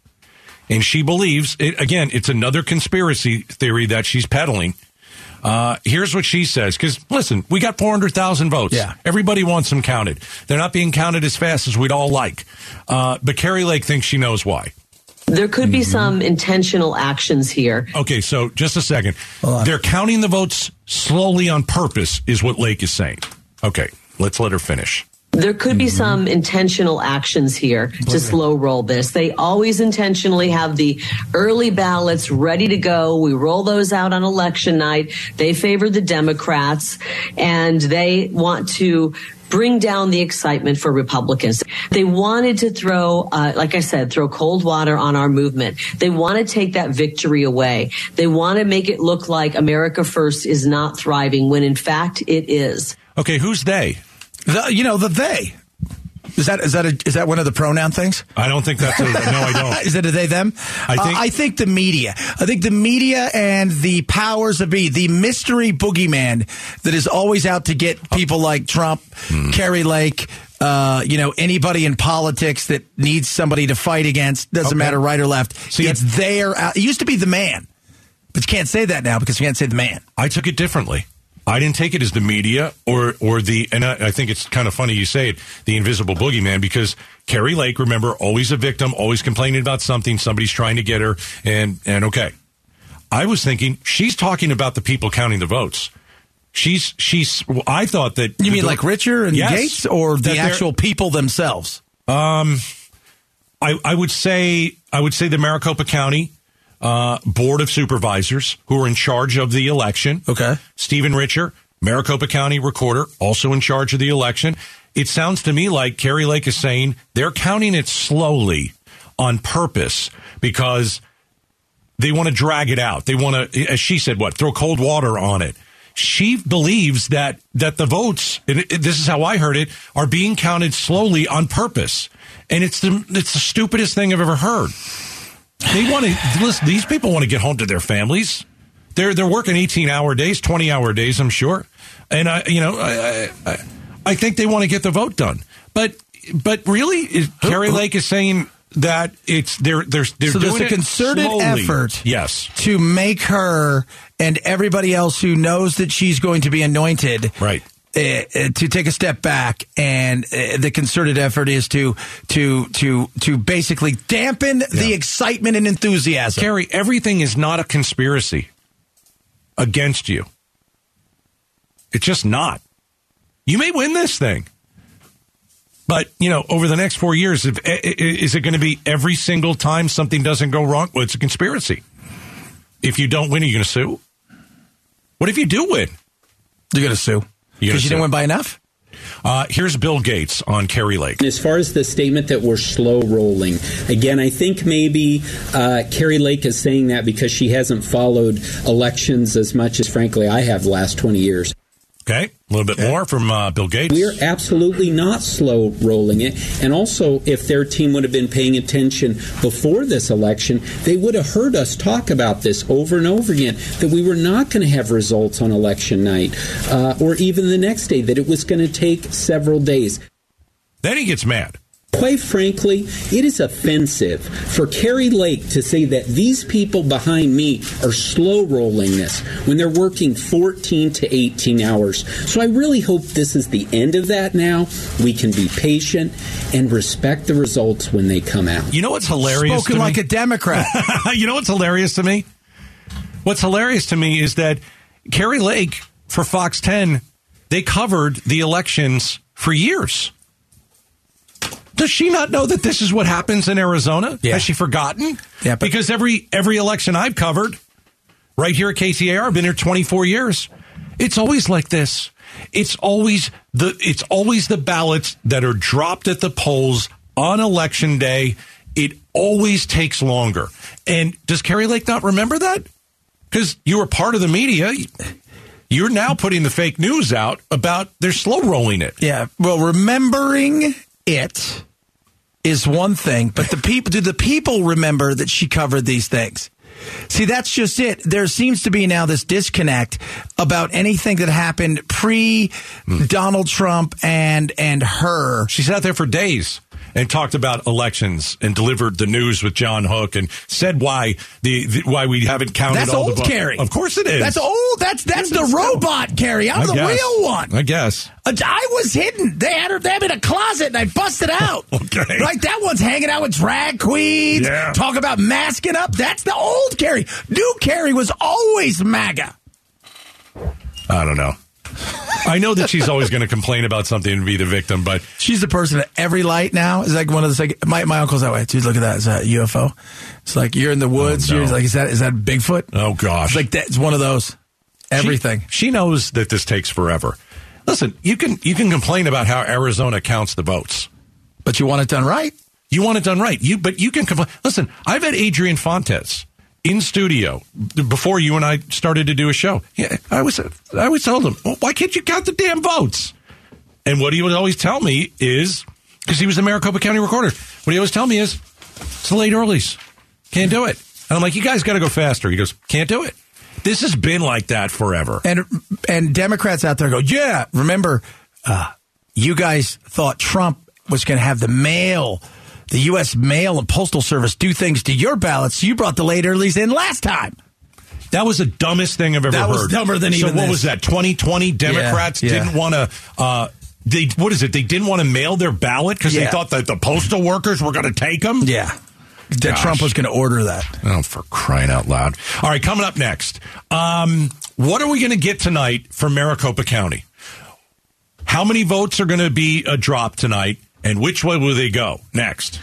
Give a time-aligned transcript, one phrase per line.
[0.69, 4.73] And she believes, it, again, it's another conspiracy theory that she's peddling.
[5.43, 6.75] Uh, here's what she says.
[6.75, 8.73] Because, listen, we got 400,000 votes.
[8.73, 8.95] Yeah.
[9.05, 10.19] Everybody wants them counted.
[10.47, 12.45] They're not being counted as fast as we'd all like.
[12.87, 14.73] Uh, but Kari Lake thinks she knows why.
[15.27, 17.87] There could be some intentional actions here.
[17.95, 19.15] Okay, so just a second.
[19.41, 23.19] They're counting the votes slowly on purpose, is what Lake is saying.
[23.63, 25.05] Okay, let's let her finish.
[25.35, 29.11] There could be some intentional actions here to slow roll this.
[29.11, 31.01] They always intentionally have the
[31.33, 33.17] early ballots ready to go.
[33.17, 35.13] We roll those out on election night.
[35.35, 36.97] They favor the Democrats
[37.37, 39.13] and they want to
[39.49, 41.63] bring down the excitement for Republicans.
[41.91, 45.77] They wanted to throw, uh, like I said, throw cold water on our movement.
[45.97, 47.91] They want to take that victory away.
[48.15, 52.21] They want to make it look like America First is not thriving when in fact
[52.25, 52.95] it is.
[53.17, 53.97] Okay, who's they?
[54.45, 55.55] The, you know, the they.
[56.37, 58.25] Is that is that a, is that one of the pronoun things?
[58.35, 59.09] I don't think that's a, no.
[59.11, 59.85] I don't.
[59.85, 60.53] is it a they them?
[60.87, 62.13] I think- uh, I think the media.
[62.17, 66.45] I think the media and the powers of be the mystery boogeyman
[66.81, 69.51] that is always out to get people like Trump, Hmm.
[69.51, 70.27] Kari Lake.
[70.59, 74.77] Uh, you know anybody in politics that needs somebody to fight against doesn't Okay.
[74.77, 75.55] matter right or left.
[75.71, 76.51] See, it's there.
[76.57, 77.67] Uh, it used to be the man,
[78.33, 80.01] but you can't say that now because you can't say the man.
[80.17, 81.05] I took it differently.
[81.47, 84.47] I didn't take it as the media or or the and I, I think it's
[84.47, 86.95] kind of funny you say it, the invisible boogeyman because
[87.27, 91.17] Kari Lake, remember, always a victim, always complaining about something, somebody's trying to get her,
[91.43, 92.31] and and okay.
[93.11, 95.91] I was thinking she's talking about the people counting the votes.
[96.51, 97.43] She's she's.
[97.67, 99.51] I thought that You mean the- like Richer and Yes.
[99.51, 101.81] Gates, or the actual people themselves?
[102.07, 102.57] um
[103.61, 106.31] I, I would say I would say the Maricopa County
[106.85, 110.21] uh, Board of Supervisors who are in charge of the election.
[110.29, 110.57] Okay.
[110.75, 111.51] Stephen Richer,
[111.81, 114.55] Maricopa County Recorder, also in charge of the election.
[114.93, 118.73] It sounds to me like Kari Lake is saying they're counting it slowly
[119.17, 120.11] on purpose
[120.41, 121.01] because
[121.97, 123.07] they want to drag it out.
[123.07, 125.55] They want to, as she said, what throw cold water on it.
[125.95, 130.35] She believes that that the votes, and this is how I heard it, are being
[130.35, 132.09] counted slowly on purpose,
[132.49, 134.69] and it's the it's the stupidest thing I've ever heard.
[135.73, 136.67] They want to listen.
[136.67, 138.45] These people want to get home to their families.
[138.95, 141.65] They're they're working eighteen hour days, twenty hour days, I'm sure,
[142.09, 143.57] and I you know I I,
[144.05, 145.39] I think they want to get the vote done.
[145.73, 145.95] But
[146.33, 150.65] but really, is, Kari Lake is saying that it's they're they're they're So there's doing
[150.65, 151.43] a concerted slowly.
[151.43, 153.85] effort Yes, to make her
[154.17, 157.63] and everybody else who knows that she's going to be anointed right.
[157.95, 161.95] Uh, to take a step back and uh, the concerted effort is to
[162.27, 168.49] to to to basically dampen the excitement and enthusiasm Kari, everything is not a conspiracy
[169.57, 170.25] against you.
[171.93, 172.59] It's just not.
[173.45, 174.47] You may win this thing.
[175.87, 179.13] But, you know, over the next four years, if, is it going to be every
[179.13, 180.89] single time something doesn't go wrong?
[180.93, 181.83] Well, it's a conspiracy.
[182.81, 183.99] If you don't win, are you going to sue?
[185.19, 185.89] What if you do win?
[186.73, 187.23] you're going to sue
[187.59, 187.89] because you sue.
[187.89, 188.59] didn't win by enough
[189.23, 191.21] Uh, here's Bill Gates on Kari Lake.
[191.23, 193.57] As far as the statement that we're slow rolling,
[193.89, 195.21] again, I think maybe
[195.53, 200.27] uh, Kari Lake is saying that because she hasn't followed elections as much as, frankly,
[200.27, 201.53] I have the last 20 years.
[202.07, 202.25] Okay.
[202.51, 203.91] A little bit more from uh, Bill Gates.
[203.91, 206.35] We are absolutely not slow rolling it.
[206.63, 211.15] And also, if their team would have been paying attention before this election, they would
[211.15, 214.61] have heard us talk about this over and over again that we were not going
[214.61, 216.35] to have results on election night
[216.69, 219.99] uh, or even the next day, that it was going to take several days.
[220.83, 221.57] then he gets mad.
[221.97, 227.59] Quite frankly, it is offensive for Kari Lake to say that these people behind me
[227.83, 232.07] are slow rolling this when they're working 14 to 18 hours.
[232.29, 234.67] So I really hope this is the end of that now.
[235.03, 236.11] We can be patient
[236.53, 238.73] and respect the results when they come out.
[238.73, 239.63] You know what's hilarious?
[239.63, 240.01] spoken to like me?
[240.01, 240.65] a democrat
[241.13, 242.25] you know what's hilarious to me?
[243.23, 244.59] What's hilarious to me is that
[245.11, 247.01] Kari Lake for Fox 10,
[247.49, 250.11] they covered the elections for years.
[251.75, 254.17] Does she not know that this is what happens in Arizona?
[254.21, 254.33] Yeah.
[254.33, 255.17] Has she forgotten?
[255.43, 257.57] Yeah, because every every election I've covered,
[258.37, 260.49] right here at KTAR, I've been here 24 years.
[260.97, 262.11] It's always like this.
[262.51, 267.99] It's always the it's always the ballots that are dropped at the polls on election
[267.99, 268.35] day.
[268.75, 270.47] It always takes longer.
[270.85, 272.63] And does Kari Lake not remember that?
[273.29, 274.71] Because you were part of the media.
[275.69, 278.95] You're now putting the fake news out about they're slow rolling it.
[279.01, 279.27] Yeah.
[279.39, 281.63] Well, remembering it
[282.43, 286.49] is one thing, but the people do the people remember that she covered these things?
[287.07, 288.01] See, that's just it.
[288.03, 289.97] There seems to be now this disconnect
[290.37, 292.51] about anything that happened pre
[292.85, 293.05] hmm.
[293.05, 295.47] Donald Trump and and her.
[295.47, 296.59] She sat there for days
[296.95, 301.67] and talked about elections and delivered the news with John Hook and said why the,
[301.67, 303.29] the why we haven't counted That's all old the votes.
[303.29, 303.59] Kari.
[303.59, 304.21] Of course it is.
[304.21, 304.79] That's old.
[304.79, 306.49] That's that's the robot Kari.
[306.49, 306.89] I'm I the guess.
[306.89, 307.53] real one.
[307.53, 308.09] I guess.
[308.25, 309.37] Uh, I was hidden.
[309.37, 309.79] They had her.
[309.79, 311.65] They had me in a closet, and I busted out.
[311.75, 312.19] Okay.
[312.19, 314.47] Like that one's hanging out with drag queens.
[314.47, 314.73] Yeah.
[314.73, 315.91] Talk about masking up.
[315.95, 317.05] That's the old Kari.
[317.29, 319.35] New Kari was always MAGA.
[320.89, 321.33] I don't know.
[322.33, 325.01] I know that she's always going to complain about something and be the victim, but
[325.19, 326.81] She's the person at every light now.
[326.83, 328.45] is like one of the like my my uncle's that way.
[328.45, 328.97] Dude, look at that.
[328.97, 329.71] Is that a UFO?
[330.23, 331.31] It's like you're in the oh, woods.
[331.31, 331.41] Oh, no.
[331.43, 332.63] You're like, is that is that Bigfoot?
[332.73, 334.35] oh gosh, It's like that's one of those.
[334.91, 335.41] Everything.
[335.49, 337.17] She, she knows that this takes forever.
[337.67, 340.89] Listen, you can you can complain about how Arizona counts the votes.
[341.43, 342.33] but you want it done right.
[342.69, 343.41] You want it done right.
[343.41, 344.27] You but you can complain.
[344.43, 346.25] Listen, I've had Adrian Fontes
[346.65, 347.41] in studio
[347.87, 349.61] before you and I started to do a show.
[349.75, 353.13] Yeah, I was I always told him, well, why can't you count the damn votes?
[353.85, 355.63] And what he would always tell me is,
[356.01, 357.29] because he was the Maricopa County recorder.
[357.63, 358.39] What he always tell me is,
[358.77, 359.77] it's the late earlies.
[360.31, 360.81] Can't do it.
[361.07, 362.31] And I'm like, you guys got to go faster.
[362.31, 363.13] He goes, can't do it.
[363.63, 365.21] This has been like that forever.
[365.23, 365.45] And
[365.87, 367.45] and Democrats out there go, yeah.
[367.53, 368.01] Remember,
[368.43, 368.71] uh,
[369.13, 372.21] you guys thought Trump was going to have the mail,
[372.71, 373.15] the U.S.
[373.15, 375.63] Mail and Postal Service do things to your ballots.
[375.63, 377.35] You brought the late earlies in last time.
[378.11, 379.53] That was the dumbest thing I've ever That heard.
[379.53, 380.49] was dumber than so even what this.
[380.51, 380.81] was that?
[380.81, 382.43] 2020 Democrats Yeah, yeah.
[382.45, 382.89] didn't want to.
[383.17, 383.47] Uh,
[383.85, 384.53] they what is it?
[384.53, 387.71] They didn't want to mail their ballot because they thought that the postal workers were
[387.71, 388.41] going to take them.
[388.43, 388.71] Yeah,
[389.29, 389.61] that Gosh.
[389.61, 390.65] Trump was going to order that.
[390.83, 392.15] Oh, for crying out loud!
[392.41, 393.39] All right, coming up next.
[393.69, 397.03] Um, what are we going to get tonight for Maricopa County?
[398.23, 401.69] How many votes are going to be uh, dropped tonight, and which way will they
[401.69, 401.99] go?
[402.13, 402.61] Next.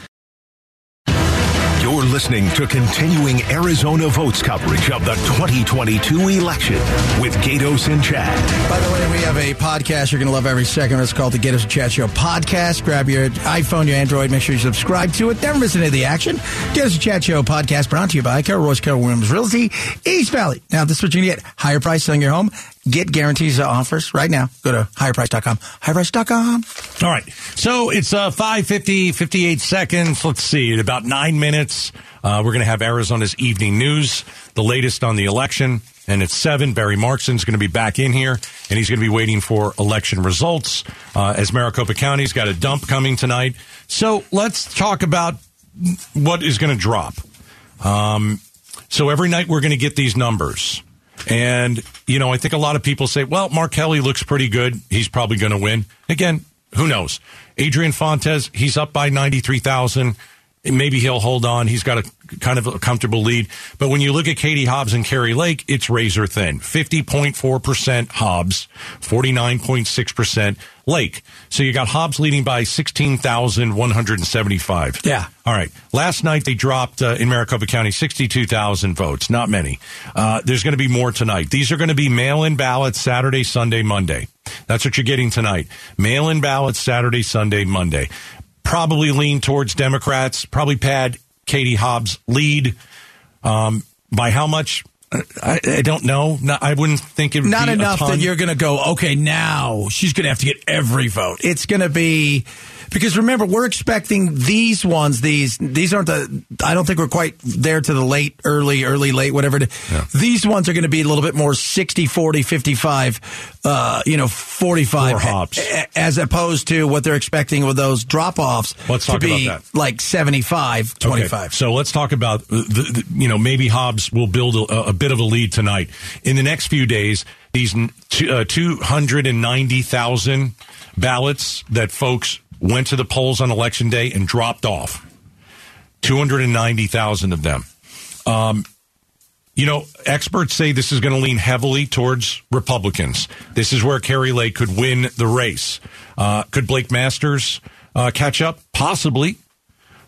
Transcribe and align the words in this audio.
You're 1.83 2.05
listening 2.05 2.49
to 2.51 2.67
continuing 2.69 3.43
Arizona 3.51 4.07
votes 4.07 4.41
coverage 4.41 4.89
of 4.93 5.05
the 5.05 5.15
2022 5.15 6.29
election 6.29 6.77
with 7.21 7.35
Gaydos 7.39 7.93
and 7.93 8.03
Chad. 8.03 8.71
By 8.71 8.79
the 8.79 8.93
way, 8.93 9.11
we 9.11 9.19
have 9.25 9.37
a 9.37 9.53
podcast 9.55 10.13
you're 10.13 10.21
going 10.21 10.29
to 10.29 10.33
love 10.33 10.47
every 10.47 10.65
second. 10.65 11.01
It's 11.01 11.13
called 11.13 11.33
the 11.33 11.39
Get 11.39 11.55
Us 11.55 11.65
a 11.65 11.69
Chat 11.69 11.91
Show 11.91 12.07
podcast. 12.07 12.85
Grab 12.85 13.09
your 13.09 13.31
iPhone, 13.31 13.89
your 13.89 13.97
Android, 13.97 14.31
make 14.31 14.43
sure 14.43 14.55
you 14.55 14.61
subscribe 14.61 15.13
to 15.15 15.31
it. 15.31 15.43
Never 15.43 15.59
miss 15.59 15.75
any 15.75 15.87
of 15.87 15.93
the 15.93 16.05
action. 16.05 16.37
Get 16.73 16.87
Us 16.87 16.97
a 16.97 17.01
Chat 17.01 17.25
Show 17.25 17.43
podcast 17.43 17.91
brought 17.91 18.11
to 18.11 18.17
you 18.17 18.23
by 18.23 18.43
Carol 18.43 18.65
Royce, 18.65 18.79
Carol 18.79 19.01
Williams 19.01 19.31
Realty, 19.33 19.73
East 20.07 20.31
Valley. 20.31 20.63
Now, 20.71 20.85
this 20.85 20.99
is 20.99 21.03
what 21.03 21.13
you're 21.15 21.25
going 21.25 21.37
to 21.37 21.43
get. 21.43 21.53
Higher 21.59 21.81
price 21.81 22.05
selling 22.05 22.23
your 22.23 22.31
home. 22.31 22.51
Get 22.89 23.13
guarantees 23.13 23.61
offers 23.61 24.13
right 24.13 24.31
now. 24.31 24.49
Go 24.63 24.73
to 24.73 24.89
higherprice.com. 24.97 25.57
Higherprice.com. 25.57 26.65
All 27.07 27.13
right. 27.13 27.31
So 27.55 27.91
it's 27.91 28.13
uh, 28.13 28.33
550, 28.33 29.13
58 29.13 29.61
seconds. 29.61 30.25
Let's 30.25 30.43
see. 30.43 30.73
In 30.73 30.81
about 30.81 31.05
nine 31.05 31.39
minutes, 31.39 31.93
uh, 32.25 32.43
we're 32.45 32.53
going 32.53 32.65
to 32.65 32.67
have 32.67 32.83
Arizona's 32.83 33.37
evening 33.37 33.79
news, 33.79 34.25
the 34.55 34.65
latest 34.65 35.05
on 35.05 35.15
the 35.15 35.27
election. 35.27 35.81
And 36.09 36.25
it's 36.25 36.35
seven. 36.35 36.75
Barry 36.75 36.97
Markson's 36.97 37.45
going 37.45 37.53
to 37.53 37.59
be 37.59 37.69
back 37.69 38.01
in 38.01 38.13
here, 38.13 38.33
and 38.33 38.77
he's 38.77 38.89
going 38.89 38.99
to 38.99 39.07
be 39.07 39.09
waiting 39.09 39.41
for 39.41 39.73
election 39.79 40.25
results. 40.25 40.83
Uh, 41.15 41.35
as 41.37 41.53
Maricopa 41.53 41.95
County's 41.95 42.33
got 42.33 42.49
a 42.49 42.55
dump 42.55 42.89
coming 42.89 43.15
tonight. 43.15 43.55
So 43.87 44.25
let's 44.33 44.75
talk 44.75 45.05
about 45.05 45.35
what 46.15 46.43
is 46.43 46.59
going 46.59 46.77
to 46.77 46.81
drop. 46.81 47.15
Um, 47.85 48.41
so 48.89 49.11
every 49.11 49.29
night 49.29 49.47
we're 49.47 49.61
going 49.61 49.71
to 49.71 49.77
get 49.77 49.95
these 49.95 50.17
numbers. 50.17 50.83
And, 51.29 51.83
you 52.07 52.19
know, 52.19 52.33
I 52.33 52.37
think 52.37 52.55
a 52.55 52.59
lot 52.59 52.77
of 52.77 52.83
people 52.83 53.07
say, 53.07 53.25
well, 53.25 53.49
Mark 53.49 53.73
Kelly 53.73 54.01
looks 54.01 54.23
pretty 54.23 54.49
good. 54.49 54.81
He's 54.91 55.09
probably 55.09 55.37
going 55.37 55.53
to 55.53 55.59
win. 55.59 55.85
Again, 56.09 56.45
who 56.75 56.89
knows? 56.89 57.21
Adrian 57.59 57.93
Fontes, 57.93 58.51
he's 58.55 58.77
up 58.77 58.93
by 58.93 59.09
93,000. 59.09 60.17
Maybe 60.65 61.01
he'll 61.01 61.19
hold 61.19 61.45
on. 61.45 61.67
He's 61.67 61.83
got 61.83 61.99
a 61.99 62.05
kind 62.39 62.57
of 62.57 62.69
a 62.69 62.79
comfortable 62.79 63.23
lead. 63.23 63.49
But 63.79 63.89
when 63.89 64.01
you 64.01 64.13
look 64.13 64.29
at 64.29 64.37
Katie 64.37 64.65
Hobbs 64.65 64.95
and 64.95 65.05
Kari 65.05 65.35
Lake, 65.35 65.65
it's 65.67 65.91
razor 65.91 66.29
thin. 66.29 66.61
50.4% 66.61 68.09
Hobbs, 68.11 68.69
49.6% 69.01 70.57
Lake. 70.87 71.23
So 71.49 71.65
you 71.65 71.73
got 71.73 71.89
Hobbs 71.89 72.21
leading 72.21 72.45
by 72.45 72.63
16,175. 72.63 75.01
Yeah. 75.05 75.27
All 75.45 75.53
right. 75.53 75.73
Last 75.93 76.23
night 76.23 76.45
they 76.45 76.55
dropped 76.55 77.03
uh, 77.03 77.17
in 77.19 77.29
Maricopa 77.29 77.67
County 77.67 77.91
62,000 77.91 78.95
votes. 78.95 79.31
Not 79.31 79.49
many. 79.49 79.81
Uh, 80.15 80.43
there's 80.45 80.63
going 80.63 80.75
to 80.75 80.79
be 80.79 80.87
more 80.87 81.11
tonight. 81.11 81.51
These 81.51 81.73
are 81.73 81.77
going 81.77 81.89
to 81.89 81.97
be 81.97 82.09
mail-in 82.09 82.55
ballots 82.57 83.01
Saturday, 83.01 83.43
Sunday, 83.43 83.83
Monday. 83.83 84.29
That's 84.67 84.85
what 84.85 84.97
you're 84.97 85.05
getting 85.05 85.31
tonight. 85.31 85.69
Mail-in 85.99 86.41
ballots 86.41 86.79
Saturday, 86.79 87.23
Sunday, 87.23 87.65
Monday. 87.65 88.09
Probably 88.63 89.11
lean 89.11 89.41
towards 89.41 89.75
Democrats. 89.75 90.45
Probably 90.45 90.77
pad 90.77 91.19
Katie 91.47 91.75
Hobbs 91.75 92.19
lead. 92.27 92.75
Um, 93.43 93.83
by 94.11 94.31
how 94.31 94.47
much? 94.47 94.85
I, 95.43 95.61
I 95.65 95.83
don't 95.83 96.05
know. 96.05 96.39
No, 96.41 96.57
I 96.61 96.75
wouldn't 96.75 97.01
think 97.01 97.37
it 97.37 97.43
would 97.43 97.51
Not 97.51 97.69
enough 97.69 97.99
that 97.99 98.19
you're 98.19 98.37
going 98.37 98.49
to 98.49 98.55
go, 98.55 98.93
okay, 98.93 99.15
now 99.15 99.89
she's 99.91 100.13
going 100.15 100.25
to 100.25 100.31
have 100.31 100.39
to 100.39 100.47
get 100.47 100.57
every 100.67 101.09
vote. 101.09 101.39
It's 101.45 101.67
going 101.67 101.81
to 101.81 101.91
be 101.91 102.47
because 102.93 103.17
remember 103.17 103.47
we're 103.47 103.67
expecting 103.67 104.35
these 104.35 104.85
ones. 104.85 105.21
These 105.21 105.59
these 105.59 105.93
aren't 105.95 106.07
the. 106.09 106.43
I 106.65 106.75
don't 106.75 106.87
think 106.87 106.99
we're 106.99 107.09
quite 107.09 107.39
there 107.41 107.81
to 107.81 107.95
the 107.95 108.05
late, 108.05 108.39
early, 108.45 108.85
early, 108.85 109.13
late, 109.13 109.33
whatever. 109.33 109.57
it 109.59 109.65
is. 109.65 109.91
Yeah. 109.91 110.05
These 110.15 110.47
ones 110.47 110.69
are 110.69 110.73
going 110.73 110.83
to 110.85 110.89
be 110.89 111.01
a 111.01 111.05
little 111.09 111.23
bit 111.23 111.35
more 111.35 111.55
60, 111.55 112.07
40, 112.07 112.43
55, 112.43 113.61
uh, 113.65 114.03
you 114.07 114.17
know, 114.17 114.29
45 114.29 115.13
For 115.21 115.27
Hobbs. 115.27 115.59
a- 115.59 115.99
as 115.99 116.19
opposed 116.19 116.69
to 116.69 116.87
what 116.87 117.05
they're 117.05 117.15
expecting 117.17 117.65
with 117.67 117.77
those 117.77 118.05
drop 118.05 118.39
offs 118.39 118.75
Let's 118.89 119.07
to 119.07 119.13
talk 119.13 119.21
be 119.21 119.47
about 119.47 119.63
that. 119.63 119.79
like 119.79 120.01
75, 120.01 120.99
25. 120.99 121.33
Okay, 121.33 121.49
so 121.55 121.73
let's 121.73 121.93
talk 121.93 122.13
about 122.13 122.47
the, 122.49 122.57
the, 122.57 123.05
you 123.15 123.29
know 123.29 123.39
maybe 123.39 123.69
Hobbs 123.69 124.11
will 124.13 124.27
build 124.27 124.57
a, 124.71 124.89
a 124.89 124.93
bit 124.93 125.13
of 125.13 125.19
a 125.19 125.23
lead 125.25 125.53
tonight. 125.53 125.91
In 126.25 126.37
the 126.37 126.43
next 126.43 126.69
few 126.69 126.87
days, 126.87 127.25
these 127.53 127.75
uh, 127.75 128.45
two 128.49 128.77
hundred 128.77 129.27
and 129.27 129.41
ninety 129.43 129.83
thousand 129.83 130.55
ballots 130.97 131.65
that 131.71 131.91
folks 131.91 132.39
went 132.63 132.87
to 132.87 132.97
the 132.97 133.05
polls 133.05 133.41
on 133.41 133.51
election 133.51 133.91
day 133.91 134.11
and 134.13 134.27
dropped 134.27 134.65
off. 134.65 135.07
Two 136.01 136.17
hundred 136.17 136.41
and 136.41 136.53
ninety 136.53 136.87
thousand 136.87 137.33
of 137.33 137.43
them. 137.43 137.65
Um, 138.25 138.65
you 139.55 139.67
know, 139.67 139.85
experts 140.07 140.55
say 140.55 140.73
this 140.73 140.93
is 140.93 141.01
going 141.01 141.15
to 141.15 141.21
lean 141.21 141.37
heavily 141.37 141.87
towards 141.87 142.41
Republicans. 142.51 143.29
This 143.53 143.73
is 143.75 143.85
where 143.85 144.01
Kari 144.01 144.33
Lake 144.33 144.55
could 144.55 144.75
win 144.75 145.09
the 145.19 145.27
race. 145.27 145.79
Uh, 146.17 146.45
could 146.45 146.67
Blake 146.67 146.91
Masters 146.91 147.61
uh, 147.95 148.11
catch 148.15 148.41
up? 148.41 148.61
Possibly 148.73 149.37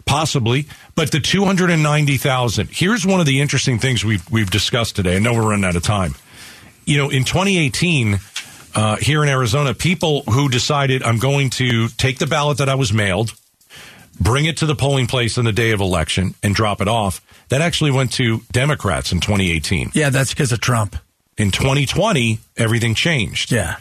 possibly. 0.06 0.66
But 0.94 1.10
the 1.10 1.20
two 1.20 1.44
hundred 1.44 1.70
and 1.70 1.82
ninety 1.82 2.16
thousand. 2.16 2.68
Here's 2.70 3.06
one 3.06 3.20
of 3.20 3.26
the 3.26 3.40
interesting 3.40 3.78
things 3.78 4.04
we've 4.04 4.28
we've 4.30 4.50
discussed 4.50 4.96
today. 4.96 5.16
I 5.16 5.18
know 5.18 5.34
we're 5.34 5.50
running 5.50 5.64
out 5.64 5.76
of 5.76 5.82
time. 5.82 6.14
You 6.86 6.98
know, 6.98 7.08
in 7.08 7.24
2018, 7.24 8.18
uh, 8.74 8.96
here 8.96 9.22
in 9.22 9.28
Arizona, 9.28 9.74
people 9.74 10.22
who 10.22 10.48
decided 10.48 11.02
I'm 11.02 11.18
going 11.18 11.50
to 11.50 11.88
take 11.88 12.18
the 12.18 12.26
ballot 12.26 12.58
that 12.58 12.68
I 12.68 12.74
was 12.74 12.92
mailed, 12.92 13.34
bring 14.20 14.44
it 14.46 14.58
to 14.58 14.66
the 14.66 14.74
polling 14.74 15.06
place 15.06 15.38
on 15.38 15.44
the 15.44 15.52
day 15.52 15.70
of 15.70 15.80
election, 15.80 16.34
and 16.42 16.54
drop 16.54 16.80
it 16.80 16.88
off. 16.88 17.20
That 17.50 17.60
actually 17.60 17.90
went 17.90 18.12
to 18.14 18.40
Democrats 18.52 19.12
in 19.12 19.20
2018. 19.20 19.92
Yeah, 19.94 20.10
that's 20.10 20.30
because 20.30 20.50
of 20.50 20.60
Trump. 20.60 20.96
In 21.36 21.50
2020, 21.50 22.38
everything 22.56 22.94
changed. 22.94 23.52
Yeah. 23.52 23.76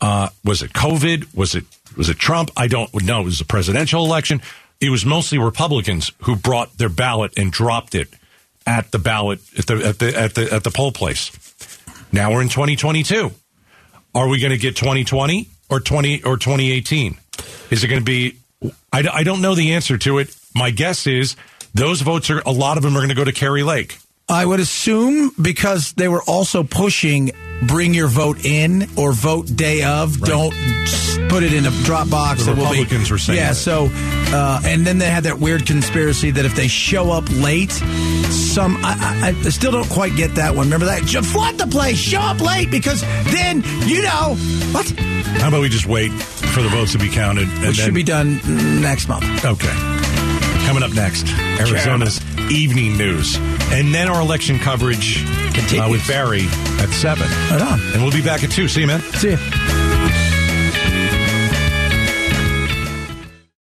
Uh, 0.00 0.28
was 0.44 0.62
it 0.62 0.72
COVID? 0.72 1.34
Was 1.34 1.54
it 1.54 1.64
was 1.96 2.08
it 2.08 2.18
Trump? 2.18 2.50
I 2.56 2.66
don't 2.66 2.92
know. 3.04 3.22
It 3.22 3.24
was 3.24 3.40
a 3.40 3.44
presidential 3.44 4.04
election. 4.04 4.42
It 4.80 4.90
was 4.90 5.06
mostly 5.06 5.38
Republicans 5.38 6.12
who 6.22 6.36
brought 6.36 6.76
their 6.78 6.88
ballot 6.88 7.32
and 7.36 7.52
dropped 7.52 7.94
it 7.94 8.08
at 8.66 8.90
the 8.90 8.98
ballot 8.98 9.40
at 9.58 9.66
the 9.66 9.74
at 9.86 9.98
the 9.98 10.18
at 10.18 10.34
the 10.34 10.52
at 10.52 10.64
the 10.64 10.70
poll 10.70 10.92
place. 10.92 11.30
Now 12.12 12.32
we're 12.32 12.42
in 12.42 12.48
2022. 12.48 13.32
Are 14.14 14.28
we 14.28 14.40
going 14.40 14.52
to 14.52 14.58
get 14.58 14.76
2020 14.76 15.48
or 15.70 15.80
20 15.80 16.22
or 16.22 16.36
2018? 16.36 17.16
Is 17.70 17.82
it 17.82 17.88
going 17.88 18.00
to 18.00 18.04
be? 18.04 18.36
I, 18.92 19.08
I 19.12 19.22
don't 19.24 19.42
know 19.42 19.54
the 19.54 19.74
answer 19.74 19.98
to 19.98 20.18
it. 20.18 20.34
My 20.54 20.70
guess 20.70 21.06
is 21.06 21.36
those 21.74 22.00
votes 22.02 22.30
are 22.30 22.40
a 22.46 22.52
lot 22.52 22.76
of 22.76 22.82
them 22.82 22.96
are 22.96 23.00
going 23.00 23.08
to 23.08 23.14
go 23.14 23.24
to 23.24 23.32
Kari 23.32 23.62
Lake. 23.62 23.98
I 24.28 24.46
would 24.46 24.60
assume 24.60 25.32
because 25.40 25.92
they 25.94 26.08
were 26.08 26.22
also 26.22 26.62
pushing 26.62 27.32
bring 27.62 27.94
your 27.94 28.08
vote 28.08 28.44
in 28.44 28.88
or 28.96 29.12
vote 29.12 29.46
day 29.54 29.82
of. 29.82 30.20
Don't 30.20 30.52
put 31.28 31.42
it 31.42 31.52
in 31.52 31.66
a 31.66 31.70
drop 31.84 32.10
box. 32.10 32.44
The 32.44 32.50
will 32.52 32.56
be- 32.56 32.62
Republicans 32.80 33.10
were 33.10 33.18
saying 33.18 33.38
Yeah, 33.38 33.48
that. 33.50 33.54
so, 33.56 33.88
uh, 33.92 34.60
and 34.64 34.86
then 34.86 34.98
they 34.98 35.08
had 35.08 35.24
that 35.24 35.38
weird 35.38 35.66
conspiracy 35.66 36.30
that 36.32 36.44
if 36.44 36.54
they 36.54 36.68
show 36.68 37.10
up 37.10 37.24
late, 37.30 37.72
some, 38.30 38.76
I, 38.84 39.32
I, 39.34 39.46
I 39.46 39.48
still 39.50 39.72
don't 39.72 39.88
quite 39.88 40.14
get 40.16 40.34
that 40.36 40.54
one. 40.54 40.66
Remember 40.66 40.86
that? 40.86 41.02
Just 41.04 41.30
flood 41.32 41.56
the 41.58 41.66
place, 41.66 41.96
show 41.98 42.20
up 42.20 42.40
late 42.40 42.70
because 42.70 43.00
then, 43.32 43.62
you 43.86 44.02
know, 44.02 44.36
what? 44.72 44.88
How 45.40 45.48
about 45.48 45.60
we 45.60 45.68
just 45.68 45.86
wait 45.86 46.10
for 46.12 46.62
the 46.62 46.68
votes 46.68 46.92
to 46.92 46.98
be 46.98 47.08
counted? 47.08 47.48
And 47.48 47.66
Which 47.66 47.76
then- 47.78 47.86
should 47.86 47.94
be 47.94 48.02
done 48.04 48.40
next 48.80 49.08
month. 49.08 49.24
Okay. 49.44 49.72
Coming 50.66 50.82
up 50.82 50.92
next, 50.94 51.26
Arizona's 51.60 52.20
evening 52.50 52.96
news. 52.96 53.36
And 53.74 53.92
then 53.92 54.08
our 54.08 54.20
election 54.20 54.60
coverage 54.60 55.24
uh, 55.26 55.50
Continues. 55.52 55.90
with 55.90 56.06
Barry 56.06 56.46
at 56.78 56.90
7. 56.90 57.26
Right 57.50 57.60
on. 57.60 57.80
And 57.92 58.02
we'll 58.02 58.12
be 58.12 58.22
back 58.22 58.44
at 58.44 58.50
2. 58.52 58.68
See 58.68 58.82
you, 58.82 58.86
man. 58.86 59.00
See 59.14 59.32
ya. 59.32 59.73